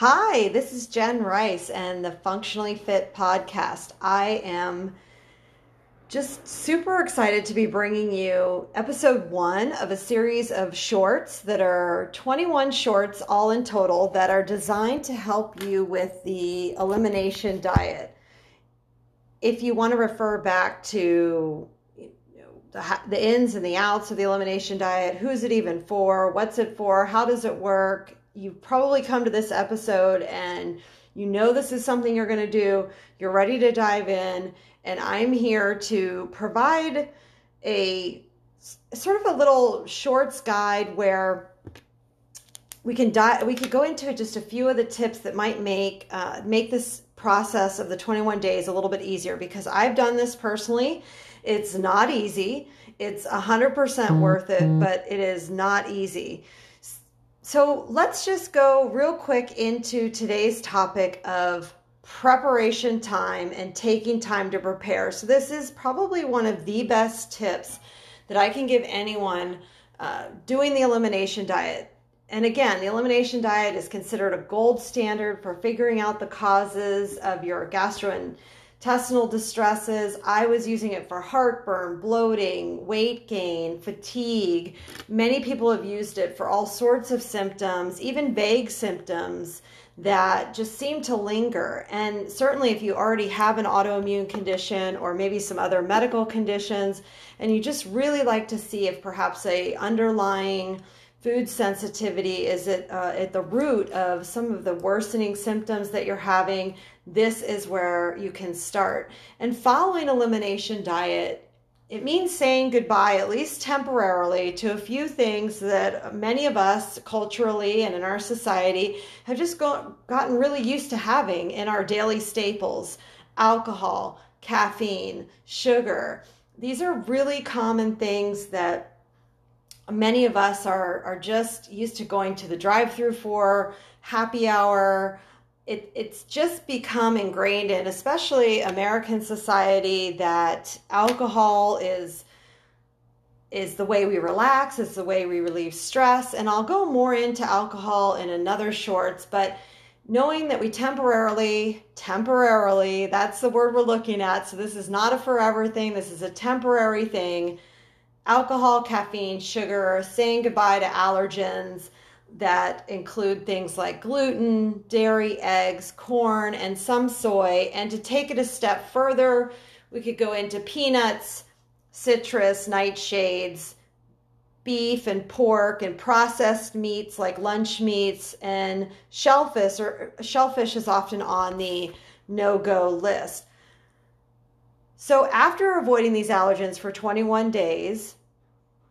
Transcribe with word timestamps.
Hi, 0.00 0.48
this 0.48 0.72
is 0.72 0.86
Jenn 0.86 1.22
Rice 1.22 1.68
and 1.68 2.02
the 2.02 2.12
Functionally 2.12 2.74
Fit 2.74 3.14
podcast. 3.14 3.92
I 4.00 4.40
am 4.44 4.94
just 6.08 6.48
super 6.48 7.02
excited 7.02 7.44
to 7.44 7.52
be 7.52 7.66
bringing 7.66 8.10
you 8.10 8.66
episode 8.74 9.30
one 9.30 9.72
of 9.72 9.90
a 9.90 9.98
series 9.98 10.52
of 10.52 10.74
shorts 10.74 11.40
that 11.40 11.60
are 11.60 12.08
21 12.14 12.70
shorts, 12.70 13.20
all 13.20 13.50
in 13.50 13.62
total, 13.62 14.08
that 14.12 14.30
are 14.30 14.42
designed 14.42 15.04
to 15.04 15.12
help 15.12 15.62
you 15.62 15.84
with 15.84 16.24
the 16.24 16.72
elimination 16.78 17.60
diet. 17.60 18.16
If 19.42 19.62
you 19.62 19.74
want 19.74 19.90
to 19.90 19.98
refer 19.98 20.38
back 20.38 20.82
to 20.84 21.68
the, 22.72 23.22
ins 23.22 23.54
and 23.54 23.62
the 23.62 23.76
outs 23.76 24.10
of 24.10 24.16
the 24.16 24.22
elimination 24.22 24.78
diet, 24.78 25.18
who's 25.18 25.44
it 25.44 25.52
even 25.52 25.82
for, 25.82 26.32
what's 26.32 26.58
it 26.58 26.74
for, 26.74 27.04
how 27.04 27.26
does 27.26 27.44
it 27.44 27.54
work, 27.54 28.16
you've 28.34 28.60
probably 28.60 29.02
come 29.02 29.24
to 29.24 29.30
this 29.30 29.50
episode 29.50 30.22
and 30.22 30.80
you 31.14 31.26
know 31.26 31.52
this 31.52 31.72
is 31.72 31.84
something 31.84 32.14
you're 32.14 32.26
going 32.26 32.40
to 32.40 32.50
do. 32.50 32.88
You're 33.18 33.32
ready 33.32 33.58
to 33.58 33.72
dive 33.72 34.08
in, 34.08 34.54
and 34.84 35.00
I'm 35.00 35.32
here 35.32 35.74
to 35.74 36.28
provide 36.32 37.08
a 37.64 38.24
sort 38.94 39.20
of 39.20 39.34
a 39.34 39.36
little 39.36 39.86
shorts 39.86 40.40
guide 40.40 40.96
where 40.96 41.50
we 42.82 42.94
can 42.94 43.10
dive, 43.10 43.46
we 43.46 43.54
could 43.54 43.70
go 43.70 43.82
into 43.82 44.14
just 44.14 44.36
a 44.36 44.40
few 44.40 44.68
of 44.68 44.76
the 44.76 44.84
tips 44.84 45.18
that 45.18 45.34
might 45.34 45.60
make 45.60 46.06
uh, 46.10 46.40
make 46.44 46.70
this 46.70 47.02
process 47.16 47.78
of 47.78 47.90
the 47.90 47.96
21 47.96 48.40
days 48.40 48.68
a 48.68 48.72
little 48.72 48.88
bit 48.88 49.02
easier 49.02 49.36
because 49.36 49.66
I've 49.66 49.94
done 49.94 50.16
this 50.16 50.34
personally. 50.34 51.02
It's 51.42 51.74
not 51.74 52.10
easy. 52.10 52.68
It's 52.98 53.26
100% 53.26 54.20
worth 54.20 54.50
it, 54.50 54.62
mm-hmm. 54.62 54.80
but 54.80 55.04
it 55.08 55.20
is 55.20 55.50
not 55.50 55.90
easy. 55.90 56.44
So 57.50 57.84
let's 57.88 58.24
just 58.24 58.52
go 58.52 58.88
real 58.90 59.12
quick 59.12 59.58
into 59.58 60.08
today's 60.08 60.60
topic 60.60 61.20
of 61.24 61.74
preparation 62.04 63.00
time 63.00 63.50
and 63.52 63.74
taking 63.74 64.20
time 64.20 64.52
to 64.52 64.60
prepare. 64.60 65.10
So, 65.10 65.26
this 65.26 65.50
is 65.50 65.72
probably 65.72 66.24
one 66.24 66.46
of 66.46 66.64
the 66.64 66.84
best 66.84 67.32
tips 67.32 67.80
that 68.28 68.36
I 68.36 68.50
can 68.50 68.68
give 68.68 68.84
anyone 68.86 69.58
uh, 69.98 70.26
doing 70.46 70.74
the 70.74 70.82
elimination 70.82 71.44
diet. 71.44 71.92
And 72.28 72.44
again, 72.44 72.78
the 72.78 72.86
elimination 72.86 73.40
diet 73.40 73.74
is 73.74 73.88
considered 73.88 74.32
a 74.32 74.42
gold 74.42 74.80
standard 74.80 75.42
for 75.42 75.56
figuring 75.56 75.98
out 75.98 76.20
the 76.20 76.26
causes 76.26 77.16
of 77.16 77.42
your 77.42 77.68
gastrointestinal 77.68 78.36
intestinal 78.80 79.26
distresses. 79.26 80.16
I 80.24 80.46
was 80.46 80.66
using 80.66 80.92
it 80.92 81.06
for 81.06 81.20
heartburn, 81.20 82.00
bloating, 82.00 82.86
weight 82.86 83.28
gain, 83.28 83.78
fatigue. 83.78 84.74
Many 85.06 85.40
people 85.40 85.70
have 85.70 85.84
used 85.84 86.16
it 86.16 86.34
for 86.34 86.48
all 86.48 86.64
sorts 86.64 87.10
of 87.10 87.20
symptoms, 87.20 88.00
even 88.00 88.34
vague 88.34 88.70
symptoms 88.70 89.60
that 89.98 90.54
just 90.54 90.78
seem 90.78 91.02
to 91.02 91.14
linger. 91.14 91.86
And 91.90 92.32
certainly, 92.32 92.70
if 92.70 92.80
you 92.80 92.94
already 92.94 93.28
have 93.28 93.58
an 93.58 93.66
autoimmune 93.66 94.30
condition 94.30 94.96
or 94.96 95.12
maybe 95.12 95.38
some 95.38 95.58
other 95.58 95.82
medical 95.82 96.24
conditions, 96.24 97.02
and 97.38 97.54
you 97.54 97.60
just 97.60 97.84
really 97.84 98.22
like 98.22 98.48
to 98.48 98.56
see 98.56 98.88
if 98.88 99.02
perhaps 99.02 99.44
a 99.44 99.74
underlying 99.74 100.80
food 101.20 101.46
sensitivity 101.46 102.46
is 102.46 102.66
it 102.66 102.90
uh, 102.90 103.12
at 103.14 103.32
the 103.32 103.42
root 103.42 103.90
of 103.90 104.24
some 104.26 104.52
of 104.52 104.64
the 104.64 104.74
worsening 104.76 105.36
symptoms 105.36 105.90
that 105.90 106.06
you're 106.06 106.16
having 106.16 106.74
this 107.12 107.42
is 107.42 107.66
where 107.66 108.16
you 108.16 108.30
can 108.30 108.54
start 108.54 109.10
and 109.40 109.56
following 109.56 110.08
elimination 110.08 110.82
diet 110.82 111.46
it 111.88 112.04
means 112.04 112.36
saying 112.36 112.70
goodbye 112.70 113.16
at 113.16 113.28
least 113.28 113.60
temporarily 113.60 114.52
to 114.52 114.72
a 114.72 114.78
few 114.78 115.08
things 115.08 115.58
that 115.58 116.14
many 116.14 116.46
of 116.46 116.56
us 116.56 117.00
culturally 117.04 117.82
and 117.82 117.94
in 117.96 118.04
our 118.04 118.18
society 118.20 118.98
have 119.24 119.36
just 119.36 119.58
go- 119.58 119.96
gotten 120.06 120.36
really 120.36 120.62
used 120.62 120.90
to 120.90 120.96
having 120.96 121.50
in 121.50 121.68
our 121.68 121.84
daily 121.84 122.20
staples 122.20 122.98
alcohol 123.38 124.20
caffeine 124.40 125.26
sugar 125.44 126.24
these 126.58 126.80
are 126.80 127.00
really 127.00 127.42
common 127.42 127.96
things 127.96 128.46
that 128.46 128.98
many 129.90 130.24
of 130.26 130.36
us 130.36 130.66
are 130.66 131.02
are 131.02 131.18
just 131.18 131.72
used 131.72 131.96
to 131.96 132.04
going 132.04 132.34
to 132.36 132.46
the 132.46 132.56
drive-through 132.56 133.12
for 133.12 133.74
happy 134.00 134.48
hour. 134.48 135.20
It, 135.70 135.92
it's 135.94 136.24
just 136.24 136.66
become 136.66 137.16
ingrained 137.16 137.70
in, 137.70 137.86
especially 137.86 138.62
American 138.62 139.20
society, 139.20 140.10
that 140.18 140.76
alcohol 140.90 141.76
is 141.76 142.24
is 143.52 143.76
the 143.76 143.84
way 143.84 144.04
we 144.04 144.18
relax, 144.18 144.80
is 144.80 144.96
the 144.96 145.04
way 145.04 145.26
we 145.26 145.38
relieve 145.38 145.74
stress. 145.74 146.34
And 146.34 146.48
I'll 146.48 146.64
go 146.64 146.84
more 146.84 147.14
into 147.14 147.44
alcohol 147.44 148.16
in 148.16 148.30
another 148.30 148.72
shorts, 148.72 149.24
but 149.24 149.58
knowing 150.08 150.48
that 150.48 150.58
we 150.58 150.70
temporarily, 150.70 151.84
temporarily, 151.94 153.06
that's 153.06 153.40
the 153.40 153.48
word 153.48 153.72
we're 153.72 153.82
looking 153.82 154.20
at. 154.20 154.48
So 154.48 154.56
this 154.56 154.74
is 154.74 154.90
not 154.90 155.12
a 155.12 155.18
forever 155.18 155.68
thing, 155.68 155.94
this 155.94 156.10
is 156.10 156.22
a 156.22 156.30
temporary 156.30 157.04
thing 157.04 157.60
alcohol, 158.26 158.82
caffeine, 158.82 159.38
sugar, 159.38 160.04
saying 160.08 160.42
goodbye 160.42 160.80
to 160.80 160.86
allergens 160.86 161.90
that 162.36 162.88
include 162.88 163.44
things 163.44 163.76
like 163.76 164.00
gluten, 164.00 164.84
dairy, 164.88 165.40
eggs, 165.40 165.92
corn, 165.96 166.54
and 166.54 166.76
some 166.76 167.08
soy. 167.08 167.70
And 167.74 167.90
to 167.90 167.98
take 167.98 168.30
it 168.30 168.38
a 168.38 168.44
step 168.44 168.90
further, 168.92 169.52
we 169.90 170.00
could 170.00 170.18
go 170.18 170.32
into 170.32 170.60
peanuts, 170.60 171.44
citrus, 171.90 172.68
nightshades, 172.68 173.74
beef 174.62 175.06
and 175.06 175.26
pork 175.28 175.82
and 175.82 175.96
processed 175.96 176.74
meats 176.74 177.18
like 177.18 177.38
lunch 177.38 177.80
meats 177.80 178.34
and 178.42 178.88
shellfish 179.08 179.80
or 179.80 180.12
shellfish 180.20 180.76
is 180.76 180.86
often 180.86 181.22
on 181.22 181.56
the 181.56 181.90
no-go 182.28 182.88
list. 182.88 183.44
So 184.96 185.26
after 185.30 185.78
avoiding 185.78 186.12
these 186.12 186.28
allergens 186.28 186.78
for 186.78 186.92
21 186.92 187.50
days, 187.50 188.16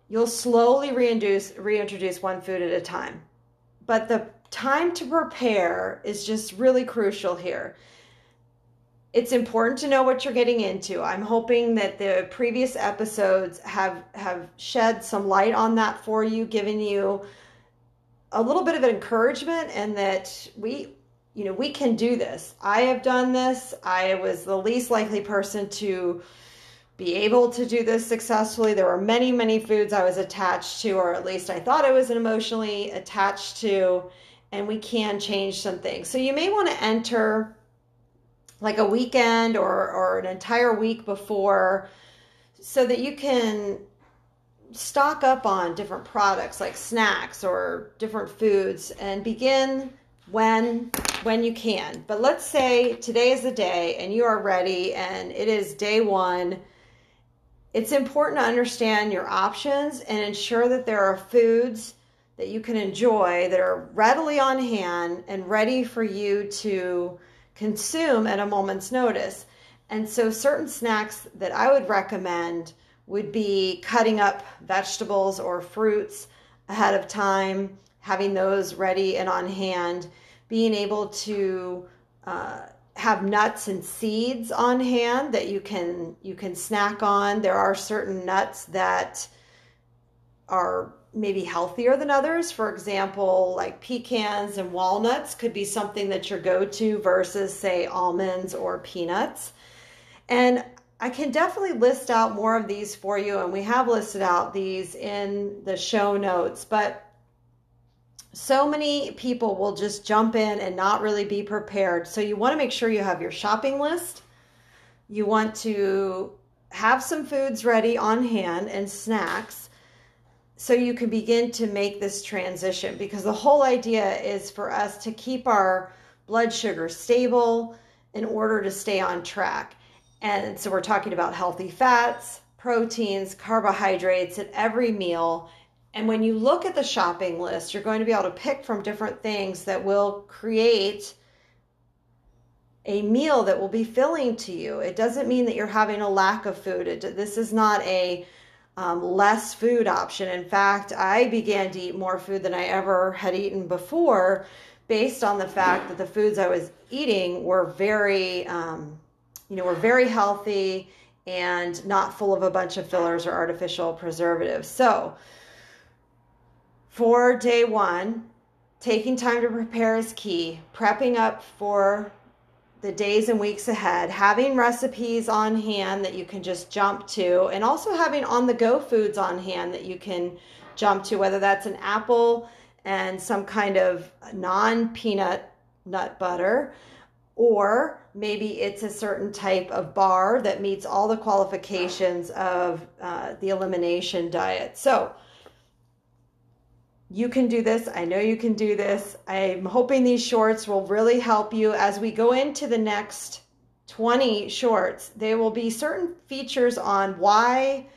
you'll 0.09 0.25
slowly 0.25 0.91
reintroduce, 0.91 1.55
reintroduce 1.55 2.21
one 2.21 2.41
food 2.41 2.63
at 2.63 2.71
a 2.71 2.81
time. 2.81 3.21
But 3.89 4.07
the 4.07 4.27
time 4.51 4.93
to 4.93 5.05
prepare 5.07 5.99
is 6.03 6.23
just 6.23 6.53
really 6.53 6.85
crucial 6.85 7.35
here. 7.35 7.75
It's 9.13 9.31
important 9.31 9.79
to 9.79 9.87
know 9.87 10.03
what 10.03 10.23
you're 10.23 10.33
getting 10.35 10.59
into. 10.59 11.01
I'm 11.01 11.23
hoping 11.23 11.73
that 11.73 11.97
the 11.97 12.27
previous 12.29 12.75
episodes 12.75 13.57
have 13.61 14.03
have 14.13 14.47
shed 14.57 15.03
some 15.03 15.27
light 15.27 15.55
on 15.55 15.73
that 15.73 16.05
for 16.05 16.23
you, 16.23 16.45
giving 16.45 16.79
you 16.79 17.25
a 18.31 18.39
little 18.39 18.63
bit 18.63 18.75
of 18.75 18.83
encouragement 18.83 19.71
and 19.73 19.97
that 19.97 20.51
we 20.55 20.93
you 21.33 21.45
know, 21.45 21.53
we 21.53 21.71
can 21.71 21.95
do 21.95 22.15
this. 22.15 22.53
I 22.61 22.81
have 22.81 23.01
done 23.01 23.33
this. 23.33 23.73
I 23.83 24.13
was 24.13 24.43
the 24.43 24.57
least 24.57 24.91
likely 24.91 25.21
person 25.21 25.67
to 25.81 26.21
be 26.99 27.15
able 27.15 27.49
to 27.49 27.65
do 27.65 27.81
this 27.81 28.05
successfully. 28.05 28.73
There 28.73 28.85
were 28.85 28.99
many, 28.99 29.31
many 29.31 29.57
foods 29.57 29.93
I 29.93 30.03
was 30.03 30.17
attached 30.17 30.81
to, 30.81 30.91
or 30.91 31.15
at 31.15 31.25
least 31.25 31.49
I 31.49 31.57
thought 31.57 31.85
I 31.85 31.93
was 31.93 32.11
emotionally 32.11 32.91
attached 32.91 33.61
to, 33.61 34.03
and 34.51 34.67
we 34.67 34.77
can 34.79 35.17
change 35.17 35.61
some 35.61 35.79
things. 35.79 36.09
So 36.09 36.17
you 36.17 36.33
may 36.33 36.49
want 36.49 36.69
to 36.69 36.83
enter 36.83 37.55
like 38.59 38.79
a 38.79 38.85
weekend 38.85 39.55
or, 39.55 39.89
or 39.89 40.19
an 40.19 40.25
entire 40.25 40.77
week 40.77 41.05
before 41.05 41.87
so 42.59 42.85
that 42.85 42.99
you 42.99 43.15
can 43.15 43.79
stock 44.73 45.23
up 45.23 45.45
on 45.45 45.75
different 45.75 46.03
products 46.03 46.59
like 46.59 46.75
snacks 46.75 47.45
or 47.45 47.91
different 47.97 48.29
foods 48.29 48.91
and 48.91 49.23
begin 49.23 49.89
when 50.31 50.91
when 51.23 51.45
you 51.45 51.53
can. 51.53 52.03
But 52.07 52.19
let's 52.19 52.43
say 52.43 52.95
today 52.95 53.31
is 53.31 53.41
the 53.41 53.51
day 53.51 53.95
and 53.95 54.13
you 54.13 54.25
are 54.25 54.41
ready 54.41 54.93
and 54.93 55.31
it 55.31 55.47
is 55.47 55.73
day 55.75 56.01
1. 56.01 56.59
It's 57.73 57.91
important 57.91 58.39
to 58.39 58.47
understand 58.47 59.13
your 59.13 59.29
options 59.29 59.99
and 60.01 60.19
ensure 60.19 60.67
that 60.69 60.85
there 60.85 61.01
are 61.01 61.17
foods 61.17 61.93
that 62.37 62.47
you 62.47 62.61
can 62.61 62.75
enjoy 62.75 63.47
that 63.49 63.59
are 63.59 63.89
readily 63.93 64.39
on 64.39 64.59
hand 64.59 65.23
and 65.27 65.49
ready 65.49 65.83
for 65.83 66.03
you 66.03 66.45
to 66.51 67.19
consume 67.53 68.25
at 68.25 68.39
a 68.39 68.45
moment's 68.45 68.91
notice. 68.91 69.45
And 69.89 70.07
so 70.07 70.31
certain 70.31 70.67
snacks 70.67 71.27
that 71.35 71.51
I 71.51 71.71
would 71.71 71.89
recommend 71.89 72.73
would 73.07 73.31
be 73.31 73.81
cutting 73.85 74.19
up 74.19 74.45
vegetables 74.61 75.39
or 75.39 75.61
fruits 75.61 76.27
ahead 76.69 76.93
of 76.93 77.07
time, 77.07 77.77
having 77.99 78.33
those 78.33 78.75
ready 78.75 79.17
and 79.17 79.27
on 79.27 79.47
hand 79.47 80.07
being 80.47 80.73
able 80.73 81.07
to 81.07 81.85
uh, 82.25 82.61
have 82.99 83.23
nuts 83.23 83.69
and 83.69 83.83
seeds 83.83 84.51
on 84.51 84.81
hand 84.81 85.33
that 85.33 85.47
you 85.47 85.61
can 85.61 86.15
you 86.21 86.35
can 86.35 86.53
snack 86.53 87.01
on. 87.01 87.41
There 87.41 87.55
are 87.55 87.73
certain 87.73 88.25
nuts 88.25 88.65
that 88.65 89.27
are 90.49 90.93
maybe 91.13 91.43
healthier 91.43 91.95
than 91.95 92.11
others. 92.11 92.51
For 92.51 92.71
example, 92.71 93.53
like 93.55 93.79
pecans 93.79 94.57
and 94.57 94.73
walnuts 94.73 95.33
could 95.33 95.53
be 95.53 95.63
something 95.63 96.09
that 96.09 96.29
your 96.29 96.39
go-to 96.39 96.99
versus 96.99 97.57
say 97.57 97.85
almonds 97.85 98.53
or 98.53 98.79
peanuts. 98.79 99.53
And 100.27 100.63
I 100.99 101.09
can 101.09 101.31
definitely 101.31 101.79
list 101.79 102.11
out 102.11 102.35
more 102.35 102.57
of 102.57 102.67
these 102.67 102.95
for 102.95 103.17
you 103.17 103.39
and 103.39 103.53
we 103.53 103.63
have 103.63 103.87
listed 103.87 104.21
out 104.21 104.53
these 104.53 104.95
in 104.95 105.63
the 105.63 105.77
show 105.77 106.17
notes, 106.17 106.65
but 106.65 107.08
so 108.33 108.69
many 108.69 109.11
people 109.11 109.55
will 109.55 109.75
just 109.75 110.05
jump 110.05 110.35
in 110.35 110.59
and 110.59 110.75
not 110.75 111.01
really 111.01 111.25
be 111.25 111.41
prepared. 111.41 112.07
So 112.07 112.21
you 112.21 112.35
want 112.35 112.53
to 112.53 112.57
make 112.57 112.71
sure 112.71 112.89
you 112.89 113.03
have 113.03 113.21
your 113.21 113.31
shopping 113.31 113.79
list. 113.79 114.21
You 115.07 115.25
want 115.25 115.55
to 115.55 116.31
have 116.71 117.01
some 117.01 117.25
foods 117.25 117.65
ready 117.65 117.97
on 117.97 118.23
hand 118.23 118.69
and 118.69 118.89
snacks 118.89 119.69
so 120.55 120.73
you 120.73 120.93
can 120.93 121.09
begin 121.09 121.49
to 121.51 121.67
make 121.67 121.99
this 121.99 122.21
transition 122.21 122.97
because 122.97 123.23
the 123.23 123.33
whole 123.33 123.63
idea 123.63 124.17
is 124.21 124.51
for 124.51 124.71
us 124.71 124.97
to 125.03 125.11
keep 125.13 125.47
our 125.47 125.91
blood 126.27 126.53
sugar 126.53 126.87
stable 126.89 127.75
in 128.13 128.25
order 128.25 128.61
to 128.61 128.69
stay 128.69 128.99
on 128.99 129.23
track. 129.23 129.75
And 130.21 130.59
so 130.59 130.69
we're 130.69 130.81
talking 130.81 131.13
about 131.13 131.33
healthy 131.33 131.69
fats, 131.69 132.41
proteins, 132.57 133.33
carbohydrates 133.33 134.37
at 134.37 134.51
every 134.53 134.91
meal 134.91 135.49
and 135.93 136.07
when 136.07 136.23
you 136.23 136.37
look 136.37 136.65
at 136.65 136.75
the 136.75 136.83
shopping 136.83 137.39
list, 137.39 137.73
you're 137.73 137.83
going 137.83 137.99
to 137.99 138.05
be 138.05 138.11
able 138.11 138.23
to 138.23 138.31
pick 138.31 138.63
from 138.63 138.83
different 138.83 139.21
things 139.21 139.63
that 139.63 139.83
will 139.83 140.25
create 140.27 141.13
a 142.85 143.01
meal 143.01 143.43
that 143.43 143.59
will 143.59 143.67
be 143.67 143.83
filling 143.83 144.35
to 144.35 144.51
you. 144.51 144.79
It 144.79 144.95
doesn't 144.95 145.27
mean 145.27 145.45
that 145.45 145.55
you're 145.55 145.67
having 145.67 146.01
a 146.01 146.09
lack 146.09 146.45
of 146.45 146.57
food. 146.57 146.87
It, 146.87 147.01
this 147.15 147.37
is 147.37 147.51
not 147.51 147.81
a 147.83 148.25
um, 148.77 149.03
less 149.03 149.53
food 149.53 149.87
option. 149.87 150.29
In 150.29 150.45
fact, 150.45 150.93
I 150.93 151.27
began 151.27 151.71
to 151.71 151.79
eat 151.79 151.97
more 151.97 152.17
food 152.17 152.43
than 152.43 152.53
I 152.53 152.63
ever 152.65 153.11
had 153.11 153.35
eaten 153.35 153.67
before 153.67 154.45
based 154.87 155.23
on 155.23 155.37
the 155.37 155.47
fact 155.47 155.87
that 155.89 155.97
the 155.97 156.05
foods 156.05 156.39
I 156.39 156.47
was 156.47 156.71
eating 156.89 157.43
were 157.43 157.65
very, 157.65 158.47
um, 158.47 158.97
you 159.49 159.55
know, 159.55 159.65
were 159.65 159.75
very 159.75 160.07
healthy 160.07 160.89
and 161.27 161.85
not 161.85 162.17
full 162.17 162.33
of 162.33 162.41
a 162.41 162.49
bunch 162.49 162.77
of 162.77 162.89
fillers 162.89 163.27
or 163.27 163.31
artificial 163.31 163.93
preservatives. 163.93 164.67
So, 164.67 165.15
for 166.99 167.33
day 167.37 167.63
one, 167.63 168.25
taking 168.81 169.15
time 169.15 169.41
to 169.41 169.47
prepare 169.47 169.95
is 169.95 170.11
key. 170.17 170.59
Prepping 170.75 171.15
up 171.15 171.41
for 171.57 172.11
the 172.81 172.91
days 172.91 173.29
and 173.29 173.39
weeks 173.39 173.69
ahead, 173.69 174.09
having 174.09 174.57
recipes 174.57 175.29
on 175.29 175.55
hand 175.55 176.03
that 176.03 176.13
you 176.13 176.25
can 176.25 176.43
just 176.43 176.69
jump 176.69 177.07
to, 177.07 177.45
and 177.53 177.63
also 177.63 177.95
having 177.95 178.25
on 178.25 178.45
the 178.45 178.53
go 178.53 178.81
foods 178.81 179.17
on 179.17 179.39
hand 179.39 179.73
that 179.73 179.85
you 179.85 179.97
can 179.97 180.37
jump 180.75 181.05
to, 181.05 181.15
whether 181.15 181.39
that's 181.39 181.65
an 181.65 181.77
apple 181.77 182.49
and 182.83 183.21
some 183.21 183.45
kind 183.45 183.77
of 183.77 184.11
non 184.33 184.89
peanut 184.89 185.53
nut 185.85 186.19
butter, 186.19 186.73
or 187.37 188.01
maybe 188.13 188.59
it's 188.59 188.83
a 188.83 188.89
certain 188.89 189.31
type 189.31 189.71
of 189.71 189.93
bar 189.93 190.41
that 190.41 190.61
meets 190.61 190.85
all 190.85 191.07
the 191.07 191.15
qualifications 191.15 192.29
of 192.31 192.85
uh, 192.99 193.35
the 193.39 193.51
elimination 193.51 194.29
diet. 194.29 194.77
So, 194.77 195.13
you 197.11 197.27
can 197.27 197.47
do 197.47 197.61
this. 197.63 197.89
I 197.93 198.05
know 198.05 198.19
you 198.19 198.37
can 198.37 198.53
do 198.53 198.75
this. 198.75 199.17
I'm 199.27 199.65
hoping 199.65 200.03
these 200.03 200.23
shorts 200.23 200.67
will 200.67 200.85
really 200.85 201.19
help 201.19 201.53
you 201.53 201.73
as 201.73 201.99
we 201.99 202.11
go 202.11 202.33
into 202.33 202.67
the 202.67 202.77
next 202.77 203.41
20 203.87 204.47
shorts. 204.49 205.11
There 205.15 205.37
will 205.37 205.49
be 205.49 205.71
certain 205.71 206.13
features 206.27 206.77
on 206.77 207.17
why 207.17 207.87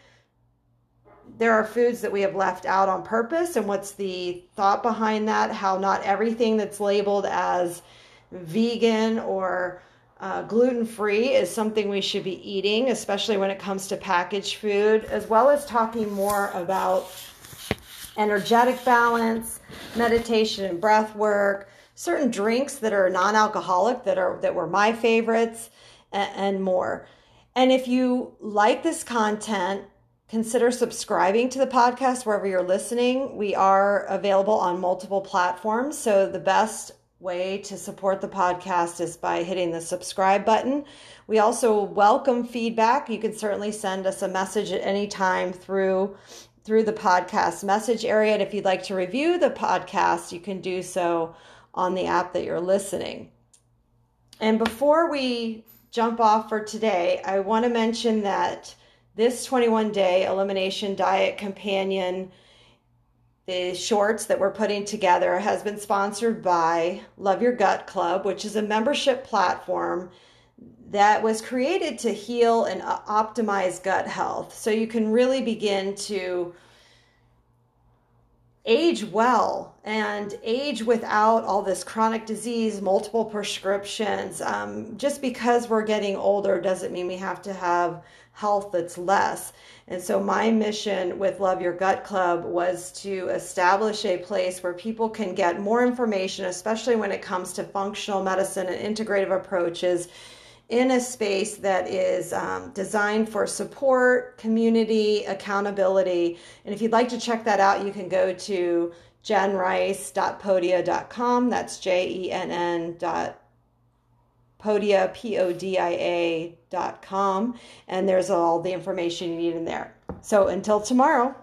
there 1.38 1.52
are 1.52 1.64
foods 1.64 2.00
that 2.00 2.12
we 2.12 2.22
have 2.22 2.34
left 2.34 2.64
out 2.64 2.88
on 2.88 3.02
purpose 3.02 3.56
and 3.56 3.66
what's 3.66 3.92
the 3.92 4.44
thought 4.54 4.82
behind 4.82 5.28
that, 5.28 5.50
how 5.50 5.78
not 5.78 6.02
everything 6.04 6.56
that's 6.56 6.80
labeled 6.80 7.26
as 7.26 7.82
vegan 8.30 9.18
or 9.18 9.82
uh, 10.20 10.42
gluten 10.42 10.86
free 10.86 11.30
is 11.30 11.50
something 11.50 11.88
we 11.88 12.00
should 12.00 12.24
be 12.24 12.48
eating, 12.48 12.90
especially 12.90 13.36
when 13.36 13.50
it 13.50 13.58
comes 13.58 13.88
to 13.88 13.96
packaged 13.96 14.56
food, 14.56 15.04
as 15.06 15.26
well 15.26 15.50
as 15.50 15.66
talking 15.66 16.10
more 16.12 16.50
about 16.54 17.10
energetic 18.16 18.84
balance, 18.84 19.60
meditation 19.96 20.64
and 20.64 20.80
breath 20.80 21.14
work, 21.16 21.68
certain 21.94 22.30
drinks 22.30 22.76
that 22.76 22.92
are 22.92 23.08
non-alcoholic 23.10 24.04
that 24.04 24.18
are 24.18 24.38
that 24.42 24.54
were 24.54 24.66
my 24.66 24.92
favorites 24.92 25.70
and, 26.12 26.30
and 26.36 26.62
more. 26.62 27.06
And 27.54 27.70
if 27.70 27.86
you 27.86 28.34
like 28.40 28.82
this 28.82 29.04
content, 29.04 29.84
consider 30.28 30.70
subscribing 30.70 31.50
to 31.50 31.58
the 31.58 31.66
podcast 31.66 32.24
wherever 32.24 32.46
you're 32.46 32.62
listening. 32.62 33.36
We 33.36 33.54
are 33.54 34.04
available 34.06 34.54
on 34.54 34.80
multiple 34.80 35.20
platforms, 35.20 35.98
so 35.98 36.26
the 36.26 36.38
best 36.38 36.92
way 37.20 37.58
to 37.58 37.76
support 37.76 38.20
the 38.20 38.28
podcast 38.28 39.00
is 39.00 39.16
by 39.16 39.44
hitting 39.44 39.70
the 39.70 39.80
subscribe 39.80 40.44
button. 40.44 40.84
We 41.28 41.38
also 41.38 41.82
welcome 41.82 42.44
feedback. 42.44 43.08
You 43.08 43.18
can 43.18 43.32
certainly 43.32 43.70
send 43.70 44.06
us 44.06 44.22
a 44.22 44.28
message 44.28 44.72
at 44.72 44.80
any 44.80 45.06
time 45.06 45.52
through 45.52 46.16
through 46.64 46.84
the 46.84 46.92
podcast 46.92 47.64
message 47.64 48.04
area. 48.04 48.32
And 48.32 48.42
if 48.42 48.54
you'd 48.54 48.64
like 48.64 48.84
to 48.84 48.94
review 48.94 49.38
the 49.38 49.50
podcast, 49.50 50.32
you 50.32 50.40
can 50.40 50.60
do 50.60 50.82
so 50.82 51.34
on 51.74 51.94
the 51.94 52.06
app 52.06 52.32
that 52.32 52.44
you're 52.44 52.60
listening. 52.60 53.30
And 54.40 54.58
before 54.58 55.10
we 55.10 55.64
jump 55.90 56.20
off 56.20 56.48
for 56.48 56.60
today, 56.60 57.20
I 57.24 57.40
want 57.40 57.64
to 57.64 57.70
mention 57.70 58.22
that 58.22 58.74
this 59.14 59.44
21 59.44 59.92
day 59.92 60.24
elimination 60.24 60.94
diet 60.94 61.36
companion, 61.36 62.30
the 63.46 63.74
shorts 63.74 64.26
that 64.26 64.38
we're 64.40 64.50
putting 64.50 64.84
together, 64.84 65.38
has 65.38 65.62
been 65.62 65.78
sponsored 65.78 66.42
by 66.42 67.02
Love 67.16 67.42
Your 67.42 67.52
Gut 67.52 67.86
Club, 67.86 68.24
which 68.24 68.44
is 68.44 68.56
a 68.56 68.62
membership 68.62 69.24
platform 69.24 70.10
that 70.90 71.22
was 71.22 71.40
created 71.40 71.98
to 72.00 72.12
heal 72.12 72.64
and 72.64 72.82
optimize 72.82 73.82
gut 73.82 74.06
health. 74.06 74.54
So 74.54 74.70
you 74.70 74.86
can 74.86 75.10
really 75.10 75.40
begin 75.40 75.94
to 75.96 76.54
age 78.64 79.04
well 79.04 79.74
and 79.84 80.38
age 80.44 80.82
without 80.84 81.44
all 81.44 81.62
this 81.62 81.82
chronic 81.82 82.26
disease, 82.26 82.80
multiple 82.80 83.24
prescriptions. 83.24 84.40
Um, 84.40 84.96
just 84.96 85.20
because 85.20 85.68
we're 85.68 85.82
getting 85.82 86.14
older 86.14 86.60
doesn't 86.60 86.92
mean 86.92 87.06
we 87.06 87.16
have 87.16 87.42
to 87.42 87.52
have 87.52 88.02
health 88.32 88.70
that's 88.72 88.96
less. 88.96 89.52
And 89.88 90.00
so, 90.00 90.22
my 90.22 90.50
mission 90.50 91.18
with 91.18 91.40
Love 91.40 91.60
Your 91.60 91.72
Gut 91.72 92.04
Club 92.04 92.44
was 92.44 92.92
to 93.02 93.28
establish 93.28 94.04
a 94.04 94.18
place 94.18 94.62
where 94.62 94.72
people 94.72 95.08
can 95.08 95.34
get 95.34 95.60
more 95.60 95.84
information, 95.84 96.44
especially 96.46 96.96
when 96.96 97.12
it 97.12 97.20
comes 97.20 97.52
to 97.54 97.64
functional 97.64 98.22
medicine 98.22 98.68
and 98.68 98.96
integrative 98.96 99.34
approaches 99.34 100.08
in 100.72 100.90
a 100.92 101.00
space 101.00 101.56
that 101.56 101.86
is 101.86 102.32
um, 102.32 102.70
designed 102.70 103.28
for 103.28 103.46
support, 103.46 104.38
community, 104.38 105.22
accountability. 105.24 106.38
And 106.64 106.74
if 106.74 106.80
you'd 106.80 106.92
like 106.92 107.10
to 107.10 107.20
check 107.20 107.44
that 107.44 107.60
out, 107.60 107.84
you 107.84 107.92
can 107.92 108.08
go 108.08 108.32
to 108.32 108.90
jennrice.podia.com. 109.22 111.50
That's 111.50 111.78
J 111.78 112.08
E 112.08 112.32
N 112.32 112.50
N 112.50 112.96
dot 112.98 113.38
podia, 114.58 115.12
P 115.12 115.36
O 115.36 115.52
D 115.52 115.78
I 115.78 115.90
A 115.90 116.56
dot 116.70 117.02
com. 117.02 117.58
And 117.86 118.08
there's 118.08 118.30
all 118.30 118.62
the 118.62 118.72
information 118.72 119.28
you 119.28 119.36
need 119.36 119.54
in 119.54 119.66
there. 119.66 119.94
So 120.22 120.48
until 120.48 120.80
tomorrow. 120.80 121.36